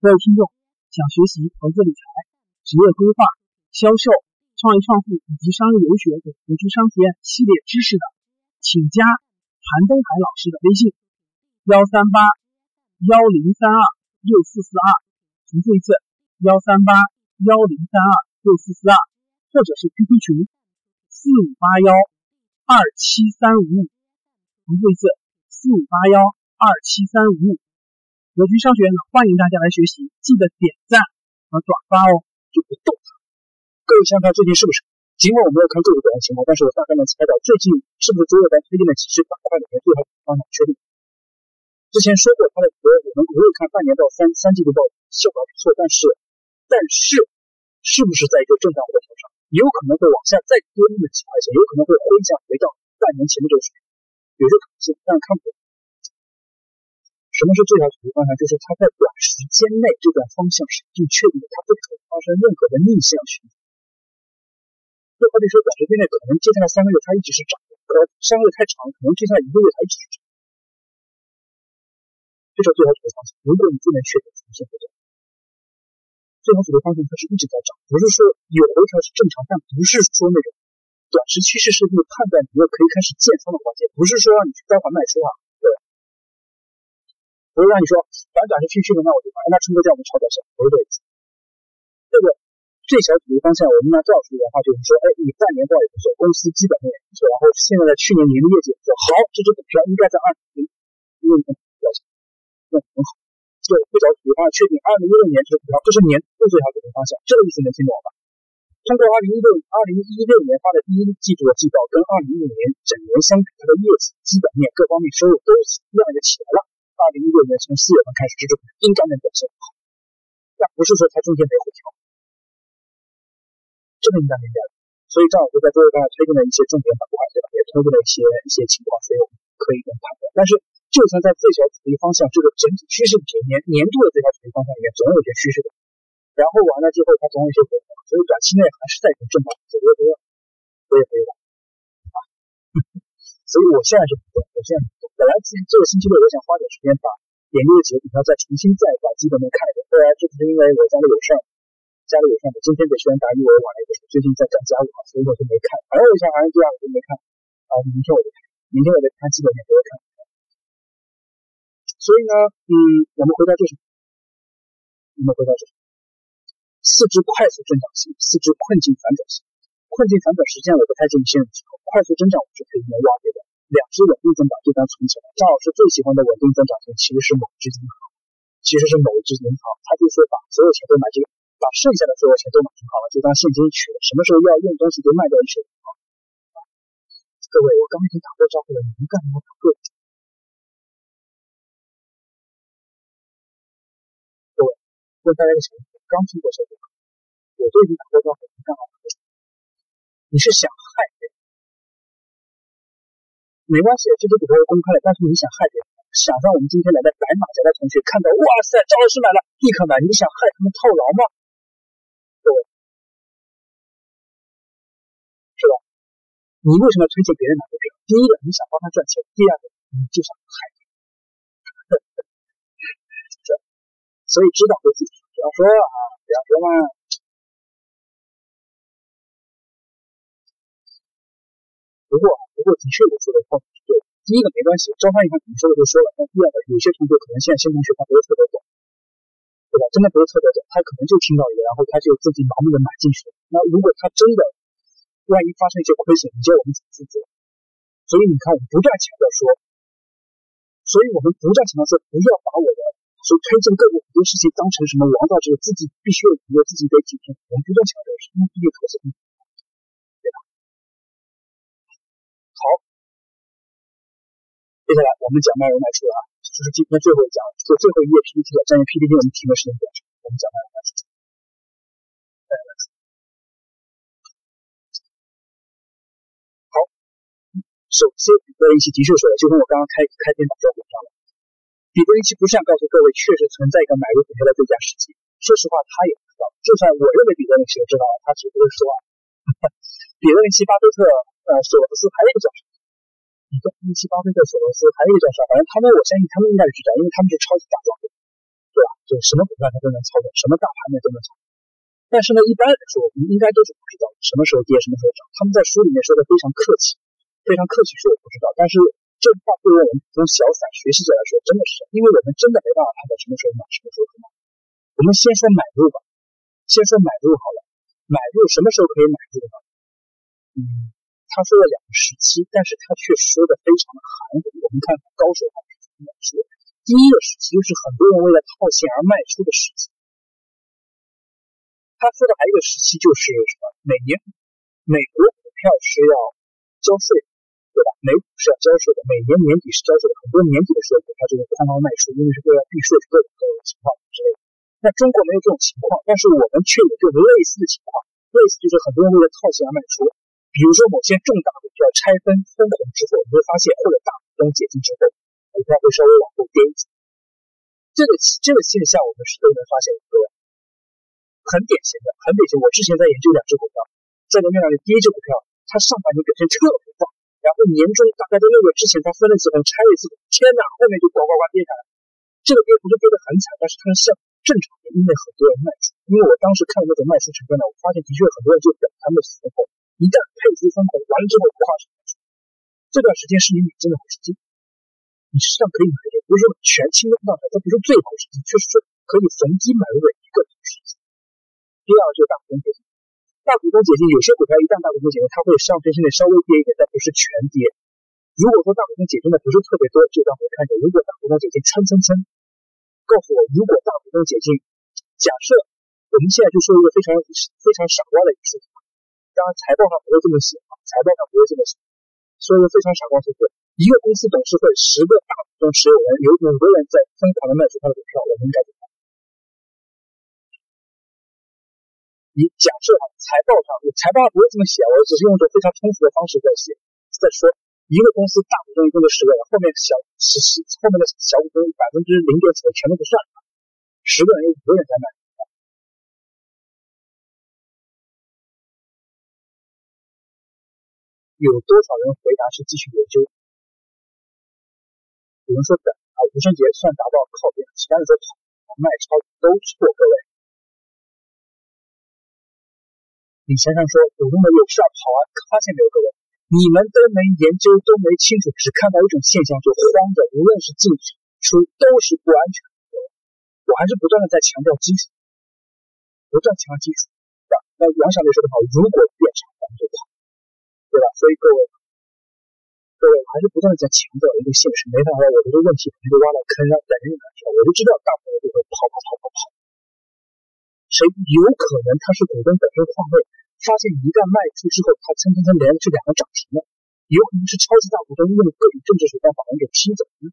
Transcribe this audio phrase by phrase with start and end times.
[0.00, 0.48] 各位听众，
[0.88, 2.00] 想学习投资理财、
[2.64, 3.20] 职业规划、
[3.68, 4.08] 销售、
[4.56, 8.04] 创业创富以及商业游学等国际商学院系列知识的，
[8.64, 10.96] 请加韩登海老师的微信：
[11.68, 12.16] 幺三八
[13.12, 13.80] 幺零三二
[14.24, 14.88] 六四四二，
[15.52, 15.92] 重复一次：
[16.48, 16.96] 幺三八
[17.44, 18.96] 幺零三二六四四二，
[19.52, 20.48] 或者是 QQ 群
[21.12, 21.92] 四五八幺
[22.64, 23.92] 二七三五五，
[24.64, 25.12] 重复一次：
[25.52, 26.24] 四五八幺
[26.56, 27.60] 二七三五五。
[28.30, 31.02] 格局商学院呢，欢迎大家来学习，记得点赞
[31.50, 32.22] 和转发哦。
[32.54, 33.14] 就不动它。
[33.86, 34.82] 各位想想最近是不是？
[35.18, 40.74] 尽管我没有看个股表现情况，但是我大概能猜到最近是不是所有在推荐的几只板块里面最好方向确定。
[41.90, 44.78] 之前说过它的和我们没有看半年到三三季度报
[45.10, 46.06] 效果不错，但是
[46.70, 47.18] 但是
[47.82, 49.22] 是不是在一个震荡回调上，
[49.58, 53.78] 有可能会往下再多那么几块钱，有可能会回降回到半年前的这个水平，
[54.38, 55.59] 有这可能性，但看不懂。
[57.40, 58.36] 什么是最好处理方向？
[58.36, 63.56] 就是它在短时间内这段方向是已经确定的，它不可能发生任何的逆向循环。
[65.16, 70.16] 就好比说，短时间内可能接下来三个月它一直是涨的，呃，三个月太长，可能接下来一个月它一直是涨。
[72.52, 73.32] 这是最好处理方向。
[73.40, 74.84] 如果你不能确定长线回调，
[76.44, 80.48] 最好处理方向它是一直在涨，不是说有回调是正常，但不是说那种
[81.08, 85.28] 短时趋势是那个判断你要可以开始建仓的环节，不是说让你去单环卖出啊。
[87.60, 88.00] 不是让你说
[88.32, 91.04] 反短是趋势的，那我就买，那冲个价我们炒短线，不是这意思。
[92.08, 92.32] 这个
[92.88, 100.64] 最小主力方向，我们拿这样说的话，就是说，哎，你半年报也不错，公司基本面也不错，然后现在的去年年的业绩也不错，好，这只股票应该在二零一
[101.20, 102.00] 六年表现，
[102.72, 103.12] 那很好。
[103.60, 108.08] 这最小主力方向确定二零一六年这股票，这是年度最好主力方向，这个意思能听懂吧？
[108.88, 116.69] 通过二零一六二零一六年发的第一季度的季报，跟二零一五年整年相比，它的业绩、基本面各方面收入都一样的起来了。
[117.00, 119.72] 二零一六年从四月份开始，这种应该能表现好，
[120.60, 121.80] 但不是说它中间没回调，
[124.04, 124.70] 这个应该明白了。
[125.10, 127.50] 所以张老师在最后给大家推荐了一些重点板块，对吧？
[127.50, 128.14] 也推荐了一些
[128.46, 130.22] 一些情况，所以我们可以这么判断。
[130.38, 130.54] 但是，
[130.94, 135.74] 就算在最小阻力方向这个整体趋势里面，年年度的最小阻力方向里面，总有一些趋势的。
[136.38, 142.18] 然后完了之后，它总有一些回调，所以短期内还是在一个震荡走我也我也可以玩啊。
[143.50, 144.82] 所以我现在是不动，我现在。
[145.18, 147.10] 本来这这个星期六我想花点时间把
[147.50, 151.42] 研究的几个股票再重新再把基本面看一遍，后来就是因为我家里有事儿，
[152.08, 155.76] 家里有事儿，我今天给学员打一我晚了一个最近在赶家务嘛，所以我就没看。
[155.90, 157.18] 反正我想反正这样我就没看，
[157.68, 158.38] 啊，明天我就看，
[158.70, 159.90] 明天我就看基本面给我看。
[162.00, 162.32] 所以呢，
[162.70, 162.72] 嗯，
[163.18, 163.82] 我们回到这什么？
[165.20, 165.76] 我们回到这什么？
[166.86, 169.42] 四只快速增长型，四只困境反转型。
[169.90, 173.42] 困境反转实际上我不太建议新人去搞，快速增长我是可以用挖掘的。
[173.70, 175.30] 两只稳定增长就当存起来。
[175.38, 177.94] 张老师最喜欢的稳定增长型其实是某一只银行，
[178.66, 181.30] 其实是某一只银行，他就是把所有钱都买这个，
[181.62, 184.02] 把剩下的所有钱都买银行了，就当现金取了。
[184.02, 185.86] 什么时候要用东西就卖掉一些银行。
[187.46, 189.70] 各位，我刚已经打过招呼了，你们干什么打过？
[194.58, 194.70] 各位，
[195.22, 196.74] 问大家个小问题：刚听过小股
[197.58, 198.82] 我都已经打过招呼了，你干嘛？
[200.30, 201.34] 你是想害别人？
[203.66, 211.22] 没关系，这只股票是公开的，但是你想害别人，想让我们今天来的白马甲的同学看到，哇塞，张老师买了，立刻买，你想害他们套牢吗？
[212.46, 212.58] 各位，
[215.58, 215.74] 是吧？
[216.62, 217.90] 你为什么要推荐别人买股票？
[218.06, 219.66] 第一个，你想帮他赚钱；第二个，
[219.98, 220.86] 你就想害他。
[224.30, 226.99] 所以知道对自己，不要说啊，不要说嘛。
[232.10, 232.26] 不过，
[232.58, 233.94] 不过的确我说的话是对。
[234.26, 236.10] 第一个没关系，招商银行怎么说的就说了。
[236.18, 238.58] 但第二个，有些同学可能现在新同学他不是特别懂，
[239.70, 239.84] 对吧？
[239.94, 243.38] 真的不是特别懂，他可能就听到一个，然后他就自己盲目的买进去了。
[243.54, 244.42] 那如果他真的
[245.30, 247.14] 万一发生一些亏损，你叫我们怎么负责？
[248.10, 249.40] 所以你看，我们不断强调说，
[250.82, 252.80] 所以我们不断强调说，不要把我的
[253.22, 257.38] 所推荐个股很多事情当成什么王道，只有自己必须要自己得谨慎。
[257.50, 258.94] 我们不断强调是，因为毕竟投资。
[264.90, 268.60] 接下来我们讲卖入卖出啊，就是今天最后一讲，做最后一页 PPT 了。
[268.66, 270.90] 占用 PPT 我们停的时间比较长，我们讲卖入卖出。
[276.74, 276.76] 好，
[277.86, 281.08] 首先比特林奇的确说了，就跟我刚刚开开篇打招呼一样了。
[281.94, 285.14] 比特林奇不像告诉各位，确实存在一个买入股票的最佳时机。
[285.38, 286.50] 说实话，他也不知道。
[286.66, 288.90] 就算我认为比特林奇知道了，他只不过是说，
[290.18, 291.06] 比特林奇、巴菲特、
[291.46, 292.69] 呃，索罗斯还有一个叫什么？
[293.50, 295.38] 一个一七巴菲特、索罗斯，还有一个叫啥？
[295.50, 298.04] 反正他们，我相信他们应该是知道，因为他们是超级大庄的，
[298.70, 298.88] 对吧？
[299.10, 301.42] 就是什么股票他都能操作，什么大盘呢都能操作。
[302.10, 305.22] 但是呢，一般来说，我们应该都是不知道什么时候跌，什么时候涨。
[305.34, 306.98] 他们在书里面说的非常客气，
[307.42, 308.50] 非常客气说我不知道。
[308.54, 308.78] 但是
[309.18, 314.26] 这话对于我们从小散学习者来说，真的是，因为我们真的没办法判断什么时候买，什么时候不买。
[314.98, 316.02] 我们先说买入吧，
[316.70, 317.58] 先说买入好了。
[318.10, 319.56] 买入什么时候可以买入呢？
[320.58, 320.62] 嗯，
[321.30, 324.50] 他说了两个时期，但是他却说的非常的含糊。
[324.60, 326.42] 我们看高手他是怎么说。
[326.82, 329.94] 第一个时期就是很多人为了套现而卖出的时期。
[332.02, 333.64] 他说的还有一个时期就是什么？
[333.86, 334.18] 每年
[334.90, 336.14] 美国股票是要
[336.82, 337.22] 交税，
[337.70, 337.94] 对吧？
[338.02, 340.14] 美股是要交税的，每年年底是交税的。
[340.26, 344.38] 很多年底的时候，股票就会哐当卖出，因为是为了避税，各种各种情况之类的。
[344.82, 347.92] 那中国没有这种情况，但是我们却有这种类似的情况，
[348.34, 350.10] 类似就是很多人为了套现而卖出。
[350.50, 355.06] 比如说某些重大股票拆分分红之后，你会发现或者大股东解禁之后，
[355.54, 356.86] 股票会稍微往后跌一些。
[357.94, 358.10] 这个
[358.42, 360.14] 这个现象我们是都能发现一个。
[361.40, 362.62] 很典型的，很典型。
[362.62, 363.82] 我之前在研究两只股票，
[364.30, 365.34] 在那面上的第一只股票，
[365.66, 367.02] 它上半年表现特别棒，
[367.42, 371.80] 然后年终大概在六月之前，它分了一次红，拆了一次股，天哪，后面就呱呱呱跌下来。
[372.46, 374.08] 这个跌不是跌得很惨，但是它是像
[374.46, 375.90] 正常的，因为很多人卖出。
[376.06, 379.58] 因为我当时看那种卖出成分呢，我发现的确很多人就等他们分红，
[380.00, 382.16] 一旦配出分红完了之后，夸是卖出。
[382.88, 384.32] 这段时间是你买进的好时机，
[385.28, 388.74] 你实际上可以买点，不是说全清空状态，它不是最好时机，确实是
[389.04, 390.96] 可以逢低买入的一个好时机。
[391.84, 392.80] 第二就是大股东解禁，
[393.44, 397.60] 大股东解禁，有些股票一旦大股东解禁，它会上升性的稍微跌一点，但不是全跌。
[398.40, 402.24] 如果说大股东解禁的不是特别多，就当我看着，如果大股东解禁蹭蹭蹭，
[403.04, 404.64] 告诉我，如果大股东解禁，
[405.20, 405.52] 假设
[406.08, 408.69] 我们现在就说一个非常非常傻瓜的一个数字，
[409.40, 411.80] 当然财报上不会这么写啊，财报上不会这么写，
[412.36, 413.48] 所以非常傻瓜数字，
[413.80, 418.84] 一个公司董事会十个大股东持有人有五个人在疯狂的卖出他的股票，我们应该怎么办？
[422.36, 426.76] 你假设啊，财报上，财报上不会这么写，我只是用一种非常通俗的方式在写，
[427.16, 427.48] 在说
[427.88, 433.16] 一个公司大股东一共就十个人，后面小十十后面的小股东百分之零点几的全都不算，
[434.04, 435.04] 十个人有五个人在卖，
[441.40, 443.24] 有多少人回答是继续研究？
[445.48, 448.12] 有人说等啊，吴声节算达到靠边，其他人说
[448.68, 450.14] 跑卖超都错，各位。
[453.48, 456.12] 李先生说，股东们有事要跑啊，发现没有各位？
[456.52, 460.92] 你们都没研究，都没清楚，只看到一种现象就慌着，无论是进
[461.40, 463.00] 出都是不安全的。
[463.64, 465.08] 我还是不断的在强调基础，
[466.28, 467.08] 不断强调基础，
[467.48, 467.64] 对吧？
[467.80, 470.09] 那杨小雷说的好，如果变差，咱们就跑，
[471.20, 471.60] 所以各位，
[472.96, 477.44] 各位还是不断的在强调一个现实，没办法，我这个问题可能就挖了坑，让等人难跳。
[477.52, 479.38] 我就知道大朋友就会跑跑跑跑跑，
[480.88, 483.28] 谁有可能他是股东本身换位？
[483.60, 486.64] 发现一旦卖出之后，它蹭蹭蹭连着这两个涨停了，
[487.12, 490.32] 有可能是超级大股东用各种政治手段把人给踢走了，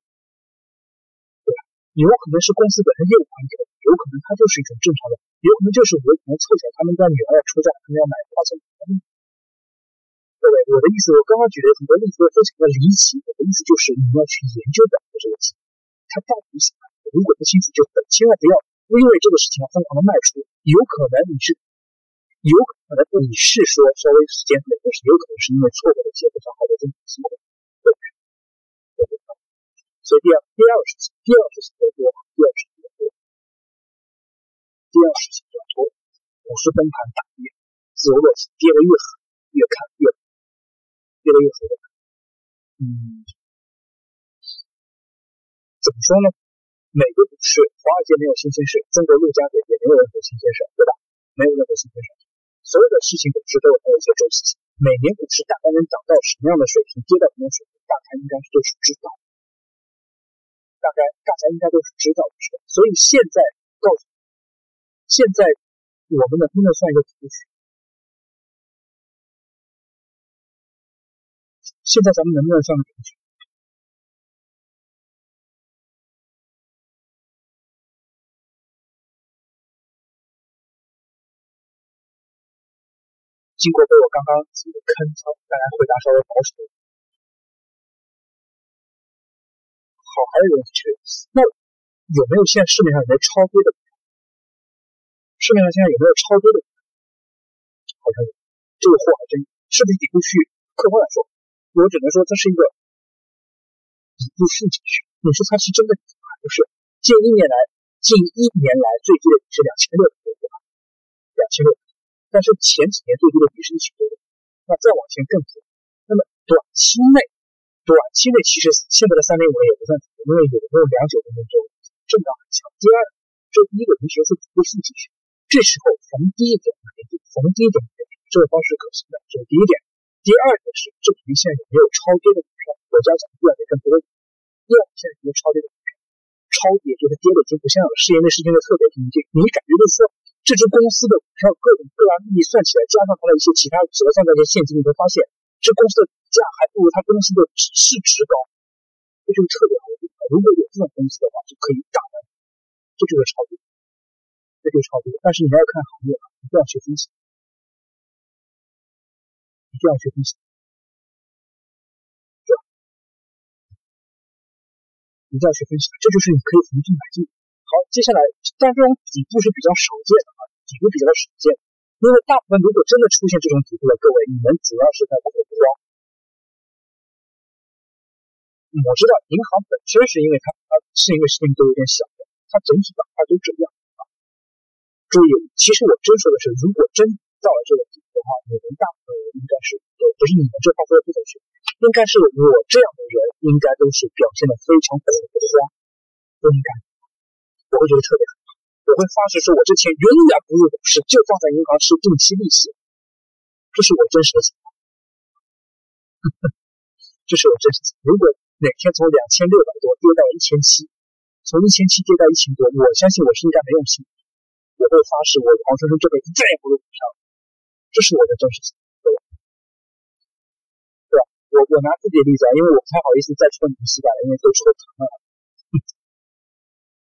[1.44, 1.60] 对吧？
[2.00, 8.56] 有可能是公司本身业务环境，有可能它就是一种正常的，有可能就是我可能凑巧他们家女儿要出嫁，他们要买花钱。
[10.48, 15.52] 各位，我的意思，我刚刚举的很多例子都非常的离奇，我的意思就是你要去研究本这个题，
[16.08, 16.88] 它到底什么？
[17.12, 18.56] 如果不清楚，就千万不要
[18.96, 21.52] 因为这个事情疯狂的卖出，有可能你是。
[22.48, 27.28] 有可能你是说稍微时间短，但是有可能是因为错过了一些非常好的这种机会，
[27.84, 29.20] 对不对？
[30.00, 33.12] 所以第二第二个事情，第二个事情要多，第二个事情要多，
[34.96, 37.52] 第二个事情要多，股市崩盘大跌，
[38.00, 39.27] 自由落体，跌得越狠，
[41.28, 41.60] 越来越狠。
[42.80, 43.28] 嗯，
[45.84, 46.32] 怎么说呢？
[46.96, 50.96] 每个股市，华尔街没有新鲜事，中国陆家嘴也没有任何新鲜事，对吧？
[51.36, 52.08] 没有任何新鲜事。
[52.64, 59.12] 所有的事情股市都有它有一些周期性，每年股市大概能涨到什么样的水平，跌到什么水平，大家应该都是知道，
[60.80, 62.36] 大概大家应该都是知道的。
[62.72, 63.44] 所以现在
[63.84, 64.08] 告诉，
[65.12, 65.44] 现在
[66.08, 67.36] 我们能不能算一个图局？
[71.88, 73.16] 现在咱们能不能算个图局？
[83.56, 86.52] 经过被我刚刚几个坑操，大家回答稍微保守。
[89.96, 90.92] 好，还有一个问题，
[91.32, 93.72] 那有没有现在市面上有没有超跌的？
[95.40, 96.58] 市面上现在有没有超跌的？
[98.04, 98.30] 好像有，
[98.76, 99.34] 这个货还真
[99.72, 100.52] 是不是底部区域？
[100.76, 101.24] 客观来说，
[101.78, 102.62] 我只能说它是一个
[104.18, 105.06] 底部附近区。
[105.22, 106.66] 你说它是真的底部还不是？
[107.06, 107.56] 近一年来，
[108.02, 110.58] 近一年来最低的比是两千六百多，对吧？
[111.38, 111.70] 两千六，
[112.34, 114.10] 但是前几年最低的比是一千多，
[114.66, 115.62] 那再往前更低。
[116.10, 117.22] 那么短期内，
[117.86, 121.54] 短期内其实现在的三零五也不算低，因为有没有两九分钟就
[122.10, 122.66] 震荡很强。
[122.82, 122.98] 第二，
[123.54, 125.14] 这第一个同学是底部附近去，
[125.46, 128.02] 这时候逢低点买点，逢低点买，
[128.34, 129.78] 这个方式可行的，这是第一点。
[130.28, 132.76] 第二个是这里面现在有没有超跌的股票？
[132.92, 133.96] 我家讲第二点更多。
[134.68, 135.90] 第二个，现在有没有超跌的股票？
[136.52, 139.24] 超跌就是跌的已经不像了，事业内事件的特别平静。
[139.32, 140.12] 你感觉就是说，
[140.44, 145.24] 这只公司的股票各种各样利益算起来，加上它的一些其他折算的一些现金，你会发现
[145.64, 148.36] 这公司的股价还不如它公司的市值高，
[149.24, 150.16] 这就是特别好的股票。
[150.28, 152.16] 如果有这种公司的话，就可以大胆，
[153.00, 153.56] 这就是超跌，
[154.60, 155.08] 这就是超跌。
[155.24, 157.08] 但是你要看行业啊，一定要去分析。
[159.78, 160.34] 一定要去分析，
[162.50, 162.66] 对吧？
[165.30, 167.30] 一定要去分析，这就是你可以从中买进。
[167.62, 168.20] 好，接下来，
[168.58, 171.54] 但这种底部是比较少见的啊，底部比较少见。
[172.02, 175.46] 因为大部分如果真的出现这种底部的，各位，你们主要是在恐慌。
[178.78, 183.66] 我知道银行本身是因为它它是因为事情都有点小的，它整体板块都这样
[183.98, 184.02] 啊。
[185.10, 187.06] 注意，其实我真说的是，如果真
[187.44, 191.38] 到了这个地步的话，你们大部分人应该是，对，不是你们这话说的不准确，
[191.84, 195.70] 应该是我这样的人，应该都是表现的非常恐慌，
[196.42, 196.70] 不应该，
[197.72, 198.48] 我会觉得特别害怕，
[198.90, 202.74] 我会发誓说，我这钱永远不入股市，就放在银行吃定期利息，
[203.72, 204.66] 这是我真实的情况，
[207.30, 207.90] 这是我真实的。
[208.02, 208.26] 如果
[208.58, 210.90] 哪天从两千六百多跌到一千七，
[211.46, 214.02] 从一千七跌到一千多，我相信我是应该没用心。
[214.78, 217.27] 我会发誓，我黄春生这辈子再也不入股票了。
[217.98, 219.18] 这是我的真实情况，对吧？
[221.10, 221.22] 对吧？
[221.50, 225.10] 我我拿自己的例子啊，因为我不太好意思再戳你们膝盖了，因为都戳疼了。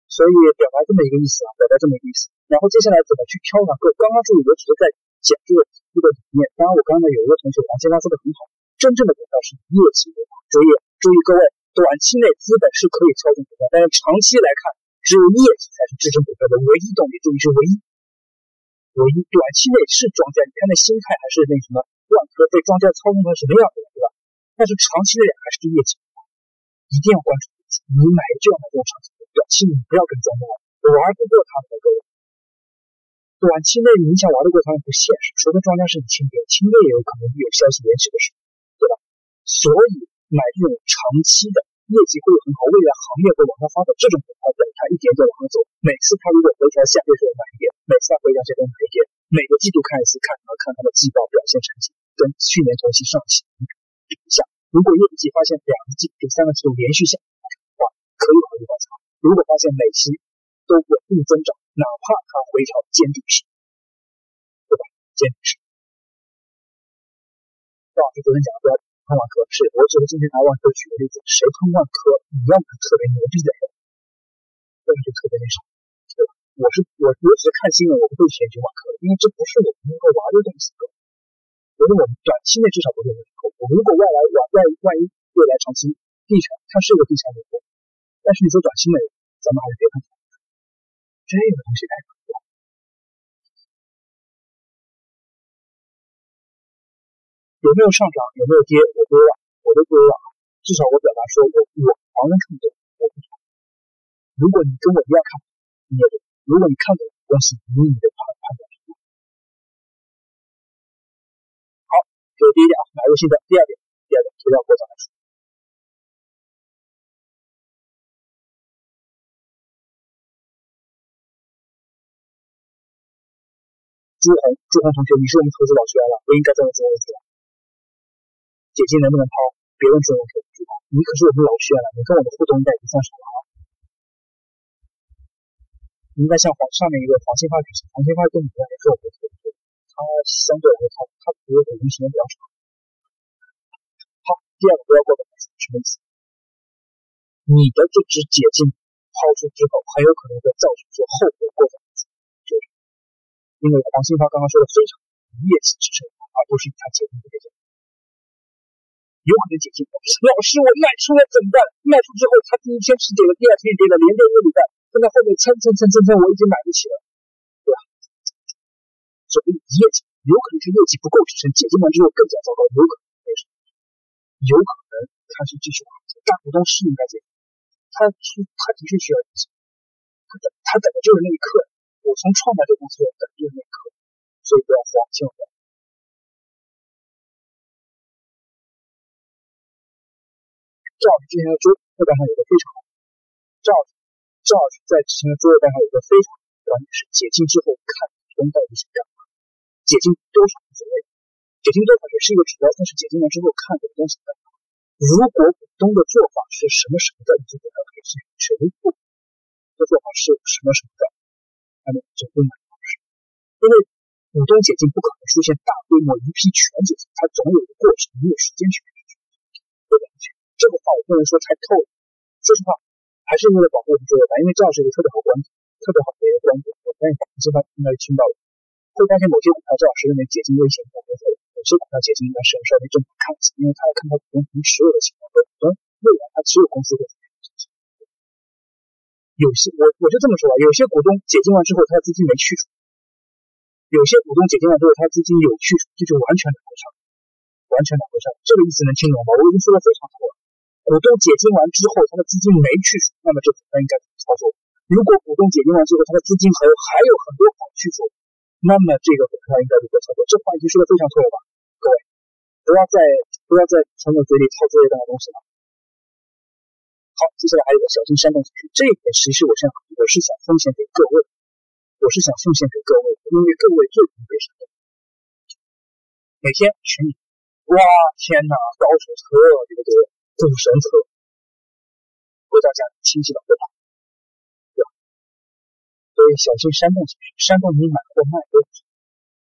[0.07, 2.31] 所以表达这么一个意思啊，表达这么一个意思。
[2.47, 3.75] 然后接下来怎么去挑呢？
[3.83, 4.87] 各刚刚注意，我只是在
[5.26, 6.47] 讲这个一个理念。
[6.55, 8.47] 当然，我刚才有一个同学王先生说的很好，
[8.78, 10.38] 真正的股票是业绩为王。
[10.55, 10.71] 注意，
[11.02, 11.43] 注意各位，
[11.75, 14.78] 短期内资本是可以操纵股票，但是长期来看。
[15.02, 17.75] 只有业绩才是支撑股票的唯一动力，注意是唯一。
[18.96, 24.06] 唯一短期内是庄家，你看那心态还是那什么，万科被庄家操纵成什么样子了，对吧？
[24.56, 26.00] 但是长期内还是业绩，
[26.88, 27.84] 一定要关注业绩。
[27.92, 30.56] 你买就要买这种长期的，短期你不要跟庄家玩，
[30.96, 31.98] 玩不过他们的各位。
[33.36, 38.40] 短期内你想玩得过他们不现实，除非庄家是你亲爹，亲爹也有可能有消息延迟的时候，
[38.80, 38.94] 对吧？
[39.44, 41.65] 所以买这种长期的。
[41.87, 45.62] 业绩会很好，未来行业会往上发展，这种股票等它一点点往上走。
[45.87, 48.99] 每次它如果回调下跌时候买一点，每次它回调下跌买一点，
[49.31, 53.47] 每个季度看一次，看它看它的季报表现成绩，跟去年同期、上期
[54.11, 54.43] 比一下。
[54.75, 57.87] 如果业绩发现两个季度、三个季度连续下跌的话，
[58.19, 58.99] 可以考虑爆仓。
[59.23, 60.11] 如果发现每期
[60.66, 63.47] 都稳定增长，哪怕它回调坚定式，
[64.66, 64.83] 对吧？
[65.14, 65.50] 坚定式。
[67.95, 68.86] 赵老师昨天讲的不要。
[69.06, 73.60] 看万科是，我只是今天拿万科举个例子，谁看万科，你要么特别牛逼的人，
[74.82, 75.62] 那么就特别那啥，
[76.10, 76.34] 对吧？
[76.58, 80.75] 我是我，我只是看新闻，我不会研究万科，因为这不是我们能够玩的东西。
[80.75, 83.30] 我觉得我们短期内至少不会有利
[83.62, 84.58] 我如果外来万万
[84.90, 85.86] 万一未来长期
[86.26, 87.62] 地产，它是个地产领域，
[88.26, 88.98] 但是你说短期内，
[89.38, 90.02] 咱们还是别看
[91.30, 92.42] 这个东西太可怕。
[97.66, 98.18] 有没有上涨？
[98.38, 98.78] 有没有跌？
[98.94, 99.30] 我不知道，
[99.66, 100.14] 我都不知道。
[100.62, 102.70] 至少我表达说，我我旁人看不懂，
[103.02, 103.26] 我不懂。
[104.38, 105.30] 如果你跟我一样看，
[105.90, 106.14] 你也懂。
[106.46, 108.62] 如果你看懂，恭喜你，你的判判断。
[111.90, 111.92] 好，
[112.38, 113.35] 这是第一点啊，买入新的。
[113.50, 113.75] 第二点，
[114.06, 115.11] 第二点提到国家来说，
[124.23, 127.25] 朱红，朱红同学，你是我们投资老学员了，不应该这么做问题了。
[128.76, 129.56] 解禁能不能抛？
[129.80, 130.61] 别问这种问题，
[130.92, 133.37] 你可是我们老学员了，你跟我的互动应该已经算少了啊。
[136.16, 139.52] 应该像黄上面一个黄新发女士，黄新发跟你一样也是我们的投资
[139.92, 142.37] 他相对来说他他比我抖音时间比较长。
[144.25, 146.00] 好，第二个不要过本什么意思？
[147.52, 151.76] 你的这只解禁抛出之后，很有可能会造成说后果过早，
[152.49, 152.64] 就是
[153.61, 154.97] 因为黄新发刚刚说的非常
[155.45, 157.55] 业绩支撑，而不是以他解禁的这种。
[159.26, 159.83] 有可能解禁。
[159.90, 161.59] 老师，我卖出了怎么办？
[161.83, 164.59] 卖出之后，他第一天是跌了，第二天跌了，连跌一个礼拜，
[164.95, 166.95] 现在后面蹭蹭蹭蹭蹭，我已经买不起了，
[167.66, 167.76] 对吧？
[169.26, 173.50] 所以业绩有可能是业绩不够支撑，解禁完之后更加糟糕，有可能为什么？
[174.47, 175.83] 有可能他是继续
[176.23, 177.26] 大股东是应该解禁，
[177.99, 179.50] 他是他的确需要解禁，
[180.30, 181.66] 他等他等的就是那一刻。
[182.06, 183.90] 我从创办这个公司等的就是那一刻，
[184.47, 185.55] 所以不要慌，千万不要。
[191.06, 192.78] 老师之前的桌桌板上有个非常好，
[193.62, 193.70] 赵
[194.42, 196.34] 赵老师在之前的桌板上有个非常
[196.66, 199.00] 关键是：解禁之后看股东到底什么样。
[199.86, 200.94] 解禁多少无所谓，
[201.62, 204.50] 解禁多少也是一个指标，但是解禁完之后看股东什么样。
[204.98, 208.46] 如果股东的做法是什么什么的，你就给他可以是谁
[208.82, 211.02] 不的做法是什么什么的，
[211.86, 212.98] 那么就不买方式。
[213.62, 213.75] 因为
[214.34, 219.05] 股东解禁不可能出现大规模一批全解禁，它总有一个过程，你有时间去解。
[220.56, 221.86] 这个话我不能说太透了。
[222.40, 222.72] 说实话，
[223.28, 225.48] 还是为了保护我们各位吧，因为这样是一个特别好观点，
[225.84, 228.32] 特别好的一个观点，我相信大家应该听到了。
[228.96, 231.10] 会发现某些股票，赵老师认为解禁危险比较多。
[231.66, 237.28] 这股票解禁应该是稍微正常看一下，因为他要看他股东持有的情况和股东未来他持有公司的怎么样。
[239.36, 242.70] 有些我我就这么说吧，有些股东解禁完之后，他的资金没去除；
[243.90, 246.82] 有些股东解禁完之后，他资金有去除，这就完全两回事，
[247.75, 248.30] 完全两回事。
[248.46, 249.34] 这个意思能听懂吗？
[249.36, 250.32] 我已经说的非常透了。
[250.87, 252.95] 股东解禁完之后，他的资金没去，
[253.26, 254.55] 那么这股票应该怎么操作？
[254.87, 258.07] 如果股东解禁完之后，他的资金还还有很多好去处，
[258.62, 260.23] 那么这个股票应该如何操作？
[260.31, 261.37] 这话已经说的非常透了吧？
[261.83, 261.95] 各位，
[262.62, 262.97] 不要再
[263.50, 265.43] 不要再从我嘴里套作业这样的东西了。
[267.19, 271.26] 好，接下来还有个小心山洞情绪，这一点其实我现在我是想奉献给各位，
[271.99, 274.62] 我是想奉献给各位，因为各位最容易被山洞。
[276.47, 277.19] 每天群里，
[277.75, 277.75] 哇，
[278.23, 279.35] 天哪，高手特
[279.66, 279.90] 别多，
[280.37, 281.09] 股神特，
[282.52, 283.64] 回到家亲戚老对吧？
[284.76, 284.90] 对吧？
[286.12, 288.61] 所以小心山洞情绪，山洞你买或卖都。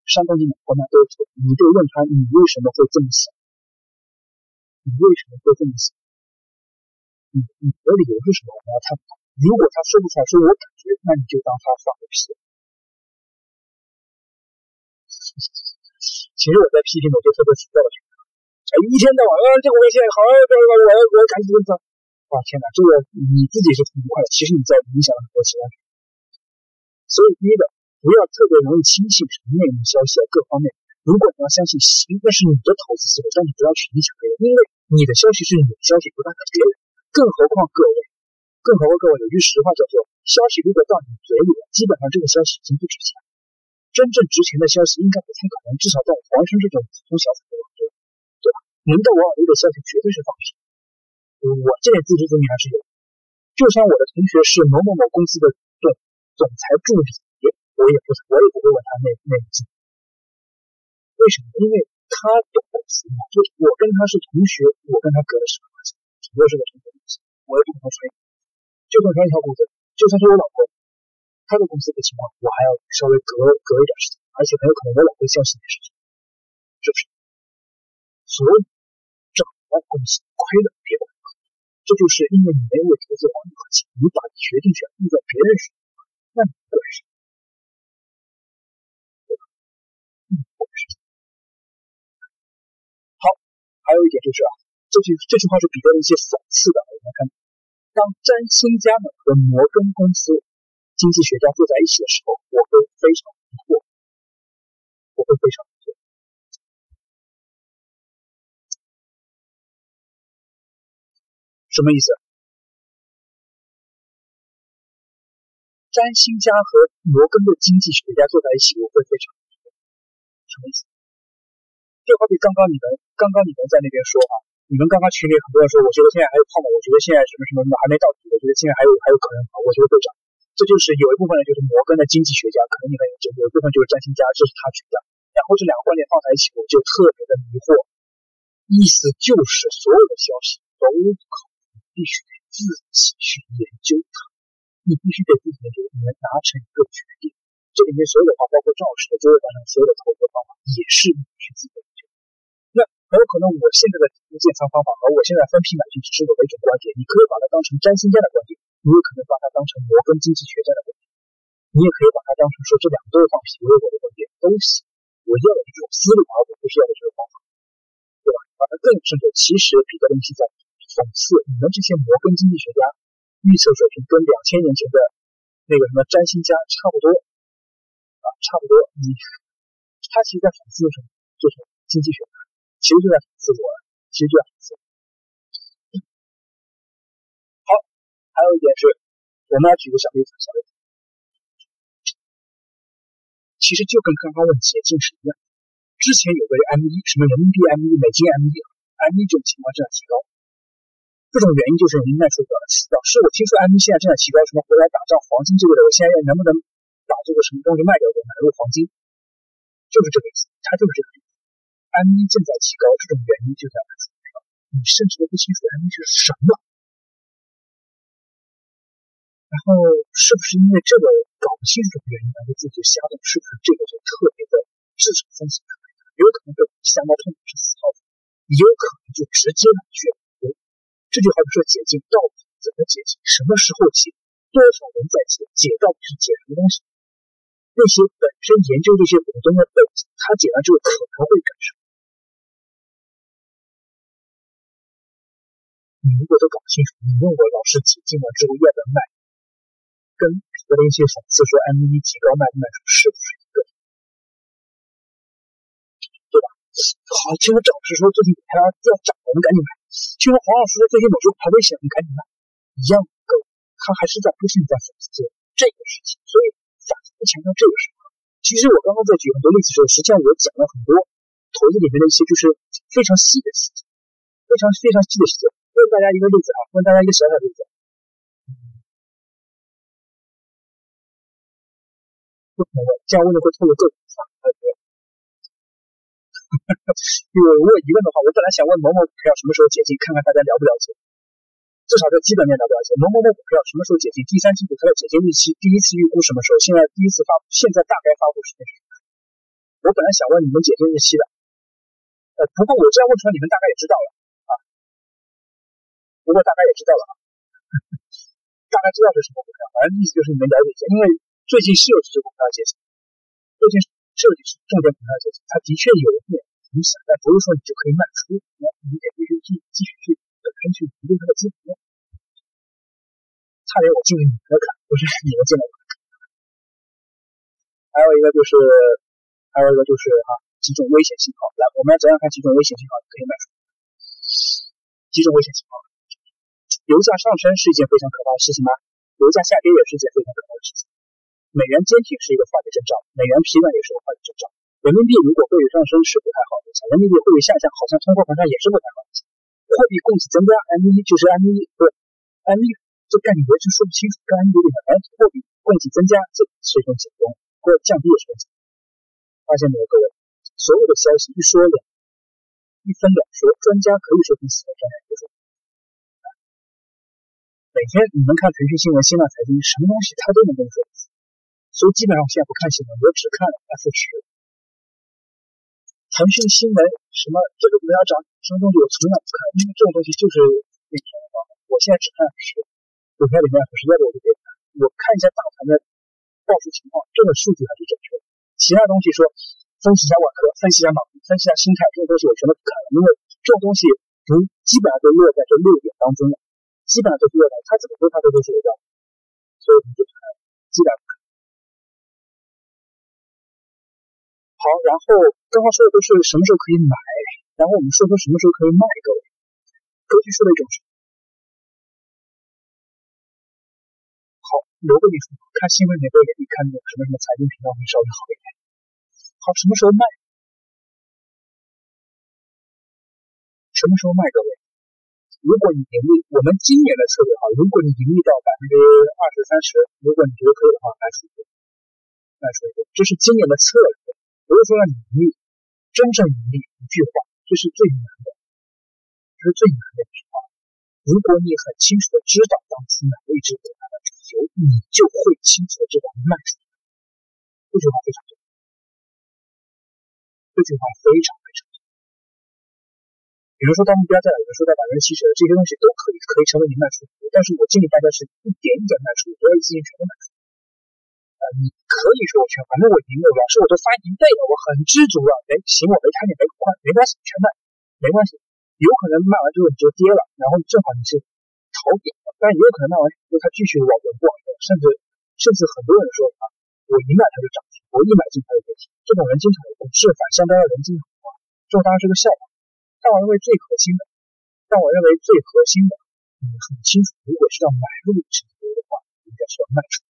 [0.09, 3.29] 山东你买或卖都错，你就问他你为什么会这么想？
[4.83, 5.93] 你为什么会这么想？
[7.31, 8.57] 你你的理由是什么？
[8.57, 9.21] 我们要探讨。
[9.37, 12.33] 如果他说不出来，说我感觉，那你就当他放个屁。
[16.41, 18.10] 其实我在批评某些特别奇怪的群哎，
[18.71, 21.75] 哎一天到晚啊，这个微信好，这个我我我赶紧问他。
[22.31, 22.89] 哇，天哪，这个
[23.35, 25.73] 你自己是挺不快的，其实你在影响了很多其他人。
[27.11, 27.63] 所以第一个。
[28.01, 30.73] 不要特别容易轻信什么内幕消息啊，各方面。
[31.05, 34.59] 如果你要相信，行，那是你的投资思维，但你不要去影响别人，因为
[34.97, 36.81] 你的消息是你的消息，不代表别人。
[37.13, 38.09] 更何况各位，
[38.65, 43.21] 更何况各位，有句实话叫做：消息如果到你嘴里了，基本上这个消息已经不值钱。
[43.93, 47.53] 真正值钱的消息应该不太可能，至少在我黄生这种普通小散户
[48.85, 48.93] 中，对吧？
[48.93, 50.57] 能到我耳朵的消息绝对是放屁。
[51.45, 52.77] 我这点自知之明还是有。
[53.53, 55.85] 就像我的同学是某某某公司的总
[56.39, 57.05] 总裁助理。
[57.81, 59.65] 我也不，我也不会问他那那个字，
[61.17, 61.49] 为什么？
[61.57, 61.81] 因为
[62.13, 67.17] 他懂公司嘛，就是我跟他是同学，我跟他隔的是关系，只不过是个同学关系，
[67.49, 68.05] 我也不跟他吹，
[68.85, 69.65] 就算穿一条裤子，
[69.97, 70.69] 就算是我老婆，
[71.49, 75.89] 他的公司的情况，我还要稍微隔隔一点时间，而且很有可能我老婆相信的事情，
[76.85, 77.09] 是不是？
[78.29, 78.61] 所以
[79.71, 81.07] 找到公司亏了别人，
[81.87, 85.95] 这就是因为你没有投资黄金和钱，你把决定权放在别人手上，
[86.35, 87.07] 那你怪谁？
[93.15, 93.23] 好，
[93.87, 94.51] 还有一点就是啊，
[94.91, 96.83] 这句这句话是彼得的一些讽刺的。
[96.91, 97.31] 我们看，
[97.95, 100.35] 当占星家们和摩根公司
[100.99, 103.87] 经济学家坐在一起的时候，我会非常疑惑，
[105.15, 105.63] 我会非常
[111.71, 112.11] 什么意思？
[115.91, 119.31] 占星家和摩根的经济学家坐在一起，我会非常。
[120.51, 120.83] 什么意思？
[122.03, 122.83] 就好比刚刚你们，
[123.15, 124.33] 刚刚你们在那边说啊，
[124.67, 130.11] 你们刚刚群里很多人说，我觉得现在还有泡沫，我觉得现在什么什么什么还没到底，我觉得现在还有还有可能啊，我觉得会涨。
[130.59, 134.95] 这就是有一部分人就是摩根的经济学家，可能你很研究；有一部分就是占星家，这是他觉得。
[135.31, 137.87] 然后这两个观点放在一起，我就特别的迷惑。
[138.71, 141.50] 意思就是所有的消息都不可，
[141.91, 144.15] 必须得自己去研究它，
[144.87, 147.35] 你必须得自己研究，你能达成一个决定。
[147.71, 152.01] 这里面所有的话，包括赵老师的周日班上所有的投资方法，也是你去自己研究。
[152.75, 161.03] 那很有可能我现在的建仓方法和我现在分批买进只是我的一种观点，你可以把它当成占星家的观点，你也可能把它当成摩根经济学家的观点，
[161.75, 164.87] 你也可以把它当成说这两个都是放屁，我有我的观点都行。
[165.21, 167.39] 我要的是这种思路，而我不是要的这个方法，
[168.25, 168.37] 对吧？
[168.59, 170.43] 把它更甚者，其实彼得林奇在
[171.01, 172.93] 讽刺你们这些摩根经济学家
[173.49, 174.97] 预测水平跟两千年前的
[175.65, 177.09] 那个什么占星家差不多。
[178.21, 179.17] 啊，差不多，你
[180.13, 181.09] 他其实在讽刺什么？
[181.41, 181.57] 就是
[181.89, 182.21] 经济学，
[182.77, 183.65] 其实就在讽刺我，
[184.13, 184.67] 其实就在讽刺。
[187.65, 187.69] 好，
[188.29, 188.93] 还有一点是，
[189.49, 190.69] 我们要举个小例子，小例子，
[193.57, 195.33] 其实就跟刚刚的解禁是一样。
[195.97, 200.13] 之前有个 M 一什么人民币 M 一、美金 M 一、M 一这种情况正在提高，
[201.31, 202.51] 这种原因就是您卖出表
[202.91, 206.51] 表示我听说 M 一现在正在提高，什么回来打仗黄金这个的，我现在能不能
[207.07, 208.91] 把这个什么东西卖掉，就买入黄金，
[209.87, 211.31] 就是这个意思，它就是这个意思。
[212.03, 214.29] M 一正在提高，这种原因就在卖出股票，
[214.75, 216.51] 你甚至都不清楚 M 一是什么。
[219.47, 221.07] 然后是不是因为这个
[221.39, 223.15] 搞不清楚的原因，然后自己就瞎动？
[223.23, 224.67] 是不是这个就特别的
[224.99, 226.11] 市场风险特别大？
[226.19, 228.03] 有可能这瞎猫碰是死耗子，
[228.51, 229.63] 也有可能就直接
[229.95, 230.19] 去了。
[231.11, 234.15] 这就好比说解禁到底怎么解禁，什么时候解，
[234.55, 236.79] 多少人在解，解到底是解什么东西？
[237.75, 241.79] 那些本身研究这些股东的本质，他解完之后可能会干什么？
[246.01, 248.99] 你如果都搞清楚，你问我老师解禁了之后要不要卖？
[250.15, 253.57] 跟别的一些讽刺说 M 一提高卖不卖出是不是一个？
[256.31, 256.47] 对吧？
[257.09, 262.23] 好，听说赵老师说最近股票要涨，我们赶紧买；听说黄老师说最近某只股票危险，我们赶紧卖。
[262.79, 263.43] 一样，各位，
[263.75, 265.27] 他还是在不停在讽刺
[265.59, 267.99] 这个事情，所以反复强调这个事情。
[268.39, 270.95] 其实我刚刚在举很多例子的时候，实际上我讲了很多
[271.51, 272.47] 投资里面的一些就是
[272.87, 273.83] 非常细的细节，
[274.47, 275.51] 非常非常细的细节。
[275.51, 277.59] 问大家一个例子啊，问大家一个小小的例子。
[282.55, 284.30] 不同的这样问的会透露各种想法。
[286.51, 290.91] 因 为如果疑问的话，我本来想问某某股票什么时候解禁，看看大家了不了解，
[291.87, 292.91] 至少在基本面了不了解。
[292.99, 294.19] 某某某股票什么时候解禁？
[294.27, 296.59] 第三季度它的解禁日期，第一次预估什么时候？
[296.59, 298.91] 现在第一次发布，现在大概发布时间是什么？
[299.87, 301.23] 我本来想问你们解禁日期的，
[302.35, 304.07] 呃，不过我这样问出来，你们大概也知道了
[304.51, 304.51] 啊。
[306.27, 307.15] 不过大概也知道了啊，
[308.75, 311.03] 大概知道是什么股票，反正意思就是你们了解一下，因为。
[311.51, 312.79] 最近是有几只股票解禁，
[313.59, 313.75] 最近
[314.17, 316.37] 这就是重点股票解禁，它的确有一点
[316.73, 318.37] 影响，但不是说你就可以卖出，
[318.87, 320.05] 你得必须继继续去
[320.41, 321.75] 本身去研究它的基本面。
[323.65, 325.91] 差点我进了你们的坎，不是你们进了我的坎。
[327.91, 328.51] 还有一个就是，
[329.55, 331.47] 还有一个就是啊，几种危险信号。
[331.55, 333.43] 来，我们要怎样看几种危险信号可以卖出？
[335.11, 335.79] 几种危险信号？
[336.91, 338.75] 油价上升是一件非常可怕的事情吗？
[339.23, 340.90] 油价下跌也是一件非常可怕的事情。
[341.51, 344.43] 美元坚挺是一个坏的征兆，美元疲软也是个坏的征兆。
[344.87, 349.11] 人民币如果汇率上升是不太好的，人民币汇率下降好像通货膨胀也是不太好的。
[349.67, 351.91] 货币供给增加，M 一就是 M 一，不是
[352.47, 352.67] M 一
[353.11, 355.05] 这概念我直说不清楚，跟 M 一有点关系。
[355.19, 358.43] 货币供给增加这是一种解封，或者降低也是一种。
[359.43, 360.05] 发现没有，各位，
[360.55, 361.75] 所有的消息一说两
[362.87, 365.23] 一分两说，专家可以说跟死了，专家也说。
[367.75, 370.79] 每天你们看腾讯新闻、新浪财经，什么东西他都能跟你说。
[371.71, 374.03] 所以基本上我现在不看新闻，我只看 F 十。
[376.11, 376.79] 腾讯新闻
[377.15, 380.35] 什么这个股票涨什么东西，我从来不看，因为这种东西就是
[380.91, 381.35] 那什么。
[381.71, 382.49] 我现在只看 F 十，
[383.15, 384.43] 股票里面 F 十要的我就别看，
[384.83, 385.79] 我看一下大盘的
[386.43, 388.23] 报数情况，这个数据还是准确的。
[388.59, 389.23] 其他东西说
[389.79, 393.07] 分析一下网科，分析一下马分析一下心态，这种东西我全都不看了，因为
[393.47, 393.87] 这种东西
[394.27, 394.35] 不
[394.67, 396.35] 基本上都落在这六点当中了，
[396.83, 398.69] 基本上都是落在它怎么说它都是有的，
[399.63, 400.11] 所以你就看
[400.75, 401.10] 基本上。
[404.61, 405.01] 好，然后
[405.49, 406.93] 刚刚说的都是什么时候可以买，
[407.57, 409.25] 然后我们说说什么时候可以卖，各位。
[410.05, 410.75] 格局说的一种是，
[414.45, 418.45] 好，罗个你说，看新闻里面都也可以看那种什么什么财经频道会稍微好一点。
[419.41, 420.03] 好，什么时候卖？
[423.73, 424.61] 什么时候卖，各位？
[425.41, 429.69] 如果你盈利，我们今年的策略哈，如果你盈利到百分之二十三十，
[430.05, 431.37] 如果你觉得可以的话，卖出一个，
[432.37, 434.00] 卖出一个，这是今年的策略。
[434.51, 435.23] 不是说让你盈利，
[435.95, 438.35] 真正盈利一句话，这是最难的，
[439.39, 440.43] 这是最难的一句话。
[441.07, 446.67] 如果你很清楚的知道当初哪一只股票的理由，你就会清楚的知道卖出去。
[447.71, 448.43] 这句话非常重要，
[450.51, 451.87] 这句话非常非常重要。
[453.55, 460.30] 比如说，当目标在哪，说到百分之七十这些东西都可以可以成为你卖出的理由，但是我建议大家是一点一点卖出，不要一次性全部卖出。
[461.59, 465.31] 你可以说我全，反正我赢了，老师我都翻一倍了，我很知足了。
[465.49, 467.47] 哎，行，我没看见没快，没关系，全卖，
[467.99, 468.37] 没关系。
[468.81, 471.21] 有可能卖完之后你就跌了，然后正好你是
[471.73, 474.25] 逃点了，但也有可能卖完之后它继续往往过，
[474.61, 474.85] 甚至
[475.37, 476.43] 甚至很多人说啊，
[476.89, 478.89] 我一卖它就涨停，我一买进它就跌停。
[479.05, 481.25] 这种人经常有，股市反向都要人经常有，
[481.69, 482.49] 这当然是个笑话。
[483.01, 484.01] 但我认为最核心的，
[484.69, 485.93] 但我认为最核心的，
[486.41, 490.05] 你很清楚，如果是要买入这个的话，应该是要卖出。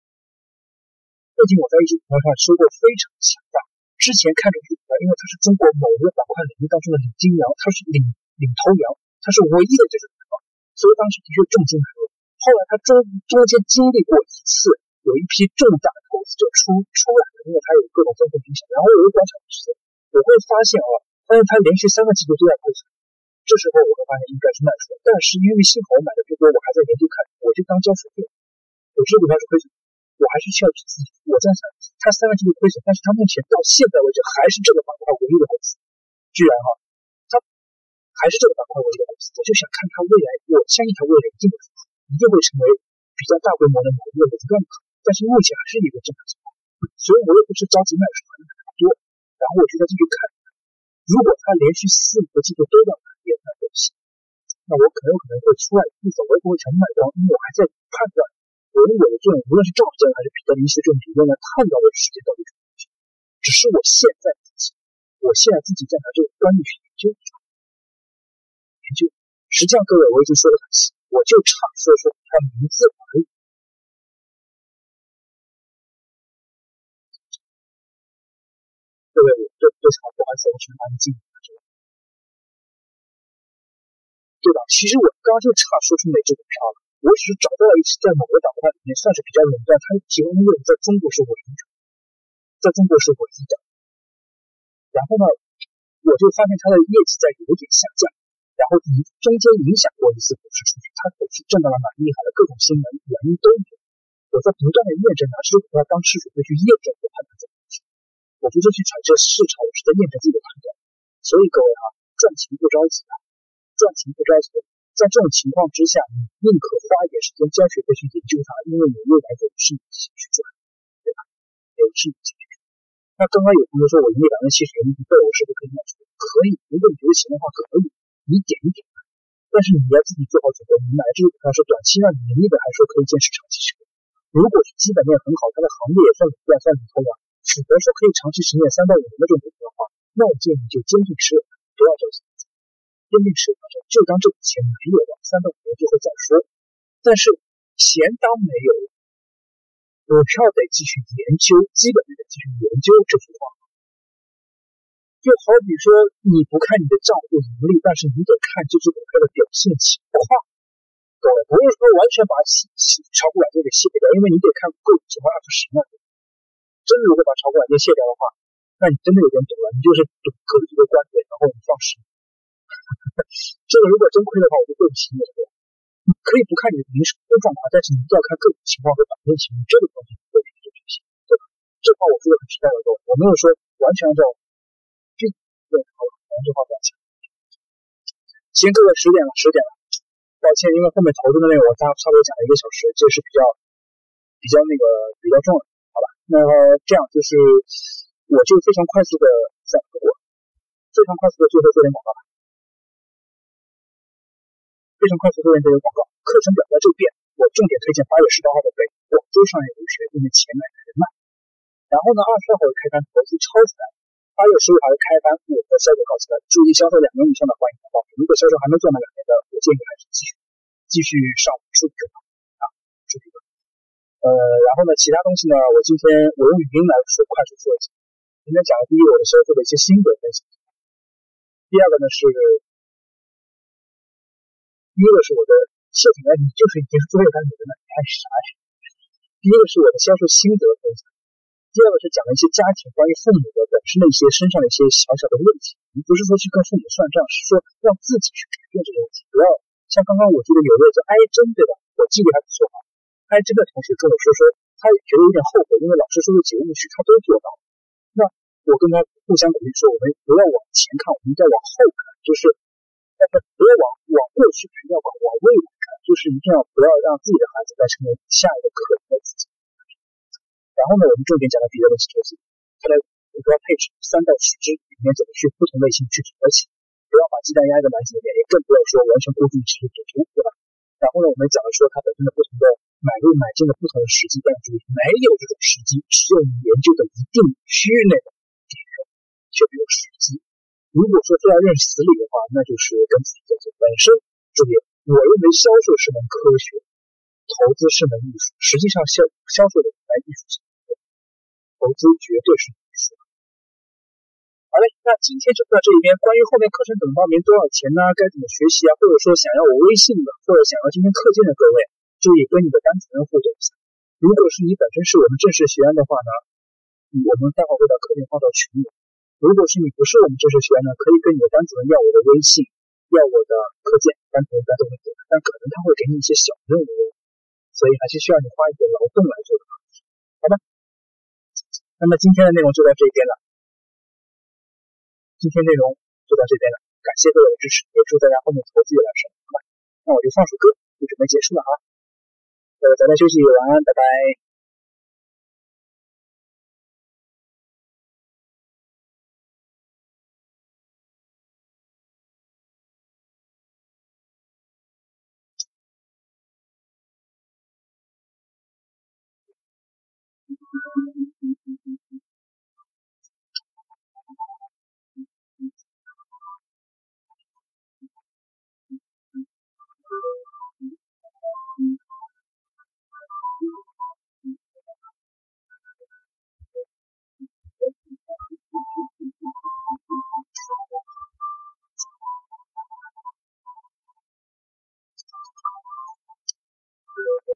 [1.41, 3.65] 最近我在一只股票上收获非常强大。
[3.97, 7.97] 之前看这只股票，因为它是中国某一个板块领域当中的领军羊，它是领
[8.37, 8.85] 领头羊，
[9.25, 10.37] 它是唯一的这种股票，
[10.77, 12.13] 所以当时的确重金买入。
[12.13, 12.93] 后来它中
[13.25, 14.69] 中间经历过一次，
[15.01, 19.73] 有一批重大的投资者出出来了，因为它有各种风险影响，然后我又观察时间，
[20.13, 20.93] 我会发现啊，
[21.25, 22.85] 发现它连续三个季度都在亏损。
[23.49, 28.29] 这时候我会发现应该是卖出，但是因为幸好我买的最多，我还在研究看，我就当交水费。
[28.93, 29.65] 有些股票是亏损，
[30.21, 31.09] 我还是需要去自己。
[31.25, 31.61] 我在想，
[31.97, 35.81] 它三个季度亏损，但是它目前到现在为止还是这个板块唯一的公司，
[36.37, 36.67] 居然哈，
[37.33, 37.33] 它
[38.21, 39.33] 还是这个板块唯一的公司。
[39.33, 41.55] 我就想看它未来，我相信它未来一定会
[42.11, 42.65] 一定会成为
[43.17, 44.69] 比较大规模的某一个垄断股，
[45.01, 46.53] 但是目前还是一个正常情况，
[47.01, 48.83] 所以我也不是着急卖出，反正很多，
[49.41, 50.15] 然后我就在继续看。
[51.09, 52.93] 如果它连续四五个季度都在
[53.25, 53.91] 跌那东西，
[54.69, 58.19] 那我可能有可能会出来一部分，我也不会全部卖光，因为我还在判断，
[58.71, 62.87] 我用我的这种无论是赵教还是彼得林奇这种理论来判断我的时间到底什么东西，
[63.43, 64.71] 只是我现在自己，
[65.19, 67.03] 我现在自己在拿这个观念去研究
[68.81, 69.01] 研究，
[69.51, 70.95] 实际上各位我已经说的很细。
[71.11, 73.27] 我就阐述说它名字而已。
[79.11, 81.59] 各位，我这这场不好意思，我全把你记住了，
[84.39, 84.63] 对吧？
[84.71, 91.61] 其实我刚刚就阐述出哪只股票了，我只是找到了一只在某个板块里面算是比较垄断，它提供业务在中国是唯一的，
[92.61, 93.53] 在中国是唯一的。
[94.93, 95.25] 然后呢，
[96.05, 98.05] 我就发现它的业绩在有点下降。
[98.53, 103.73] 然后影中间影响过一次股市出去，它股市震荡的蛮厉害的，各种新闻原因都有。
[104.29, 107.81] 我在不断的验证，拿这个股票当试水会去验证我判断这个问题。
[108.37, 110.65] 我不是去揣测市场，我是在验证自己的判断。
[111.25, 111.83] 所以各位啊，
[112.13, 113.13] 赚钱不着急啊，
[113.73, 114.61] 赚钱不着急。
[115.01, 120.45] 在这种情况之下，你宁可花一点时间教学费去研究它，因为你未来有是你自己去赚，
[121.01, 121.25] 对吧？
[121.81, 122.61] 有是你自己去赚。
[123.17, 126.05] 那刚刚有朋友说我盈利百分之七十，盈利倍，我是不是可以卖出？
[126.05, 127.89] 可以，如果你觉得行的话，可以。
[128.29, 128.95] 一点一点的，
[129.49, 130.71] 但是你要自己做好准备。
[130.85, 133.83] 你买这个股票是短期让你盈利的，还是说可以坚持长期持有？
[134.37, 137.11] 如果是基本面很好，它的行业也算垄断、算领头羊，
[137.43, 141.41] 符合说可以长期持有、三到五年的这种股票的话，那我建议你就坚定持有，
[141.75, 142.23] 不要着急，
[143.11, 143.59] 坚定持有，
[143.91, 146.47] 就当这笔钱没有了，三到五年之后再说。
[147.03, 147.27] 但是
[147.75, 148.85] 钱当没有了，
[150.07, 153.59] 股票得继续研究，基本面得继续研究，这句话。
[155.19, 155.91] 就好比说，
[156.23, 160.23] 你不看你的账户盈利，但是你得看这只股票的表现情况。
[161.19, 165.83] 各位，不是说完全把炒股软件给卸掉，因为你得看个股情况 F 十呢。
[166.87, 168.33] 真的如果把炒股软件卸掉的话，
[168.81, 172.01] 那你真的有点赌了，你就是赌个几个观点，然后你放十。
[173.71, 175.49] 这个如果真亏的话，我就对不起你了。
[176.01, 180.95] 你可以不看你的营收状况，但是你一定要看个股情况和板块情况，这个东西对你就就行，
[181.29, 181.43] 对吧？
[181.85, 184.21] 这话我说的很实在的，我没有说完全按照。
[185.71, 186.89] 对，好了，咱这话不要讲。
[188.51, 189.71] 行，各位十点了，十点了，
[190.43, 193.39] 抱歉，因为后面投资的内容我大差不多讲了一个小时，这是比较
[194.41, 194.83] 比较那个
[195.21, 195.63] 比较重的，
[195.95, 196.07] 好吧？
[196.27, 196.35] 那
[196.83, 197.39] 这样就是
[198.27, 199.25] 我就非常快速的
[199.63, 200.11] 再我
[200.91, 202.19] 非常快速的最后做点广告吧，
[205.01, 206.05] 非常快速做点这个广告。
[206.21, 207.09] 课程表在这边，
[207.41, 211.03] 我重点推荐八月十八号的北广州商业留学，因为钱买人脉。
[211.89, 213.83] 然后呢，二十二号的开单投资超出来。
[214.37, 218.21] 八月十五号的开单，我的销售告急了，注意销售两年以上的欢迎报名。
[218.21, 220.29] 如果销售还没做满两年的，我建议还是继续
[220.85, 222.13] 继续上数据课
[222.61, 222.63] 啊，
[223.09, 223.41] 数据课。
[224.21, 226.05] 呃，然后呢，其他东西呢，我今天
[226.37, 227.89] 我用语音来说，快速说一下。
[228.45, 230.39] 今天讲了第一，我的销售的一些心得分享。
[231.69, 232.21] 第二个呢是，
[235.01, 235.53] 第一个是我的
[235.89, 238.47] 谢品啊，你就是已经是做业单女人了，你还啥呀？
[239.41, 241.09] 第一个是我的销售心得分享。
[241.73, 249.25] 第二个是讲了一些家庭关于父母的本身的一些身上的一些小小的问题，你不是说去跟父母算账，是说让自己去改变这个问题。
[249.33, 249.45] 不要
[249.89, 251.81] 像刚刚我这个有位叫艾珍对吧？
[251.97, 252.77] 我记忆还不错啊。
[253.33, 257.59] 艾珍的同学跟我说说，他觉得有点后悔，因为老师说的几个误区他都做到了。
[258.21, 258.21] 那
[258.69, 262.53] 我跟他互相鼓励说，我们不要往前看，我们再往后看，就是
[263.29, 263.85] 但是不要往
[264.17, 269.43] 往过去看，要往往未来看，就是一定要不要让自己的孩子再成为下一个可怜的自己。
[270.73, 272.33] 然后呢，我们重点讲了别的东西投资，
[272.81, 272.97] 它的
[273.37, 276.65] 主要配置三到十只里面怎么去不同类型去合起，
[277.11, 280.49] 不要把鸡蛋压在篮子里面，也更不要说完全固定持股图，对吧？
[281.01, 282.65] 然后呢，我们讲了说它本身的不同的
[283.05, 287.37] 买入买进的不同的时机，但注意没有这种时机，只有你研究的一定
[287.69, 288.27] 区域内的
[288.69, 288.73] 点
[289.53, 290.41] 却没有时机。
[290.91, 293.71] 如果说非要认死理的话，那就是跟自己在做。
[293.79, 294.11] 本身
[294.51, 294.75] 注意，
[295.07, 296.83] 我认为销售是门科学，
[297.47, 300.59] 投资是门艺术，实际上销销售的本来艺术性。
[301.79, 303.23] 投资绝对是你的。
[304.71, 306.11] 好嘞，那今天就到这里边。
[306.19, 307.99] 关于后面课程怎么报名、多少钱呢？
[308.15, 308.91] 该怎么学习啊？
[308.99, 311.87] 或者说想要我微信的，或者想要今天课件的各位，
[312.19, 313.75] 注意跟你的班主任互动一下。
[314.19, 316.31] 如果是你本身是我们正式学员的话呢，
[317.15, 318.87] 我们待会会把课件发到群里。
[319.41, 322.61] 如果是你不是我们正式学员呢，可以跟你的班主任要我的微信，
[323.09, 326.89] 要我的课件，班主任都会给，但可能他会给你一些小任务，
[327.73, 329.65] 所以还是需要你花一点劳动来做的。
[330.45, 330.61] 好吧？
[331.97, 333.33] 那么今天的内容就到这边了。
[335.41, 335.97] 今天内容
[336.29, 339.37] 就到这边了，感谢各位的支持，也祝大家后面投资越来越顺利。
[340.05, 340.69] 那我就放首歌，
[341.01, 341.81] 就准备结束了啊。
[342.77, 344.50] 各位早点休息，晚安，拜拜。